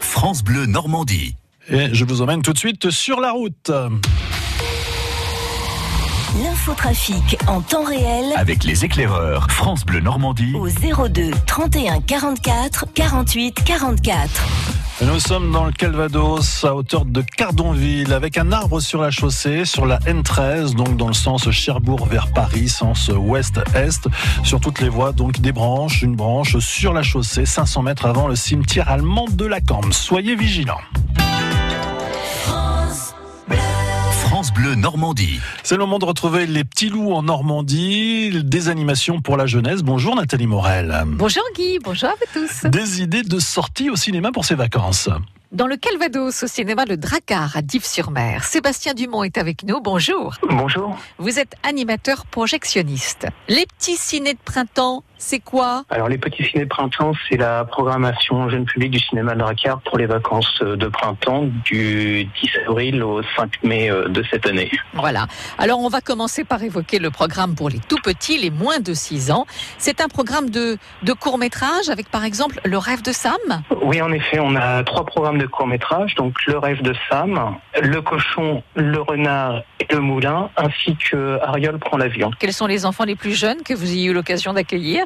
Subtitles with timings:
[0.00, 1.36] France Bleu Normandie.
[1.68, 3.70] Et je vous emmène tout de suite sur la route.
[6.42, 10.52] L'infotrafic en temps réel Avec les éclaireurs France Bleu Normandie.
[10.54, 14.28] au 02 31 44 48 44.
[15.02, 19.64] Nous sommes dans le Calvados, à hauteur de Cardonville, avec un arbre sur la chaussée,
[19.64, 24.08] sur la N13, donc dans le sens Cherbourg vers Paris, sens ouest-est,
[24.44, 28.28] sur toutes les voies, donc des branches, une branche sur la chaussée, 500 mètres avant
[28.28, 29.92] le cimetière allemand de la Cambre.
[29.92, 30.80] Soyez vigilants.
[34.54, 35.40] Bleu Normandie.
[35.64, 39.82] C'est le moment de retrouver les petits loups en Normandie, des animations pour la jeunesse.
[39.82, 41.02] Bonjour Nathalie Morel.
[41.06, 42.68] Bonjour Guy, bonjour à vous tous.
[42.70, 45.08] Des idées de sortie au cinéma pour ces vacances.
[45.50, 49.80] Dans le Calvados, au cinéma Le Dracar à Dives-sur-Mer, Sébastien Dumont est avec nous.
[49.80, 50.34] Bonjour.
[50.48, 50.96] Bonjour.
[51.18, 53.28] Vous êtes animateur projectionniste.
[53.48, 57.64] Les petits ciné de printemps, c'est quoi Alors les petits ciné de printemps, c'est la
[57.64, 63.02] programmation jeune public du cinéma de Dracar pour les vacances de printemps du 10 avril
[63.02, 64.70] au 5 mai euh, de cette année.
[64.92, 65.26] Voilà.
[65.56, 68.92] Alors on va commencer par évoquer le programme pour les tout petits, les moins de
[68.92, 69.46] 6 ans.
[69.78, 73.32] C'est un programme de, de court métrage avec par exemple Le rêve de Sam.
[73.82, 77.56] Oui, en effet, on a trois programmes de court métrage, donc Le rêve de Sam,
[77.82, 82.30] Le cochon, Le renard et Le moulin, ainsi que Ariel prend l'avion.
[82.38, 85.04] Quels sont les enfants les plus jeunes que vous ayez eu l'occasion d'accueillir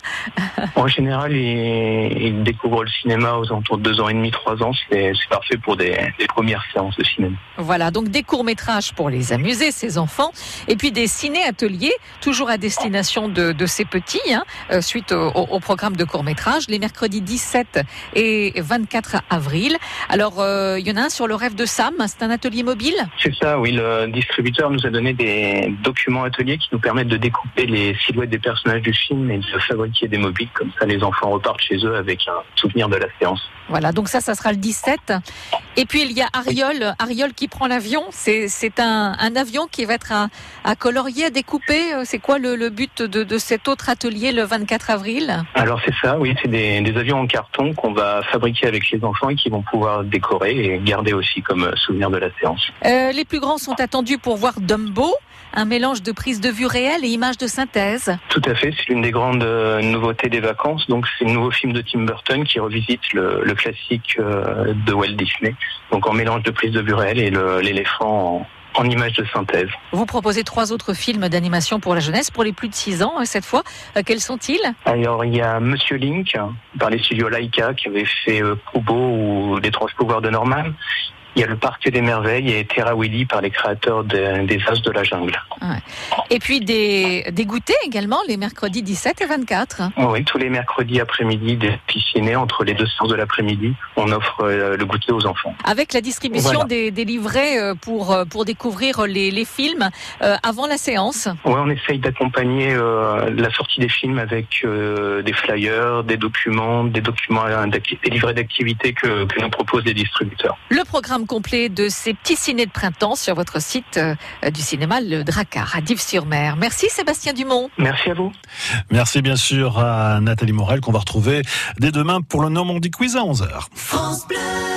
[0.77, 4.63] En général, ils, ils découvrent le cinéma aux alentours de deux ans et demi, trois
[4.63, 4.73] ans.
[4.91, 7.37] C'est parfait pour des, des premières séances de cinéma.
[7.57, 10.31] Voilà, donc des courts-métrages pour les amuser, ces enfants,
[10.69, 15.61] et puis des ciné-ateliers, toujours à destination de, de ces petits, hein, euh, suite au,
[15.61, 17.81] programme de courts-métrages, les mercredis 17
[18.15, 19.77] et 24 avril.
[20.09, 22.63] Alors, euh, il y en a un sur le rêve de Sam, c'est un atelier
[22.63, 22.95] mobile?
[23.23, 23.73] C'est ça, oui.
[23.73, 28.31] Le distributeur nous a donné des documents ateliers qui nous permettent de découper les silhouettes
[28.31, 30.49] des personnages du film et de fabriquer des mobiles.
[30.55, 33.41] Comme ça, les enfants repartent chez eux avec un souvenir de la séance.
[33.69, 35.13] Voilà, donc ça, ça sera le 17.
[35.77, 38.03] Et puis il y a Ariol, Ariol qui prend l'avion.
[38.11, 40.29] C'est c'est un, un avion qui va être à,
[40.65, 41.93] à colorier, à découper.
[41.93, 45.45] Euh, C'est quoi le, le but de, de cet autre atelier le 24 avril?
[45.55, 46.35] Alors c'est ça, oui.
[46.43, 49.63] C'est des, des avions en carton qu'on va fabriquer avec les enfants et qui vont
[49.63, 52.67] pouvoir décorer et garder aussi comme souvenir de la séance.
[52.87, 55.15] Euh, Les plus grands sont attendus pour voir Dumbo,
[55.55, 58.17] un mélange de prise de vue réelle et images de synthèse.
[58.31, 59.43] Tout à fait, c'est l'une des grandes
[59.79, 60.87] euh, nouveautés des vacances.
[60.89, 64.93] Donc c'est le nouveau film de Tim Burton qui revisite le, le classique euh, de
[64.93, 65.55] Walt Disney.
[65.91, 67.31] Donc en mélange de prise de réelle et
[67.63, 68.47] l'éléphant en,
[68.79, 69.69] en images de synthèse.
[69.93, 73.15] Vous proposez trois autres films d'animation pour la jeunesse, pour les plus de 6 ans,
[73.21, 73.63] euh, cette fois.
[73.97, 74.61] Euh, quels sont-ils?
[74.85, 76.37] Alors il y a Monsieur Link
[76.79, 80.65] par les studios Laika qui avait fait euh, Kubo ou Les Trois Pouvoirs de Norman.
[81.39, 84.59] Il y a le Parc des Merveilles et Terra Willy par les créateurs de- des
[84.67, 85.41] As de la Jungle.
[86.31, 89.83] Et puis des, des goûters également, les mercredis 17 et 24.
[89.99, 94.41] Oui, tous les mercredis après-midi des piscinés entre les deux séances de l'après-midi, on offre
[94.43, 95.55] euh, le goûter aux enfants.
[95.63, 96.65] Avec la distribution Voilà.
[96.65, 99.91] des, des livrets euh, pour, euh, pour découvrir les, les films
[100.23, 101.27] euh, avant la séance.
[101.45, 104.67] Ouais, on essaye d'accompagner euh, la sortie des films avec
[105.25, 110.57] des flyers, des documents, des documents, des livrets d'activités que, que nous proposent les distributeurs.
[110.71, 114.17] Le programme complet de ces petits cinés de printemps sur votre site euh,
[114.51, 116.57] du cinéma Le Dracar à Dives-sur-Mer.
[116.57, 117.71] Merci Sébastien Dumont.
[117.79, 118.33] Merci à vous.
[118.91, 121.43] Merci bien sûr à Nathalie Morel qu'on va retrouver
[121.79, 123.67] dès demain pour le Normandie Quiz à 11h.
[123.75, 124.68] France Bleu.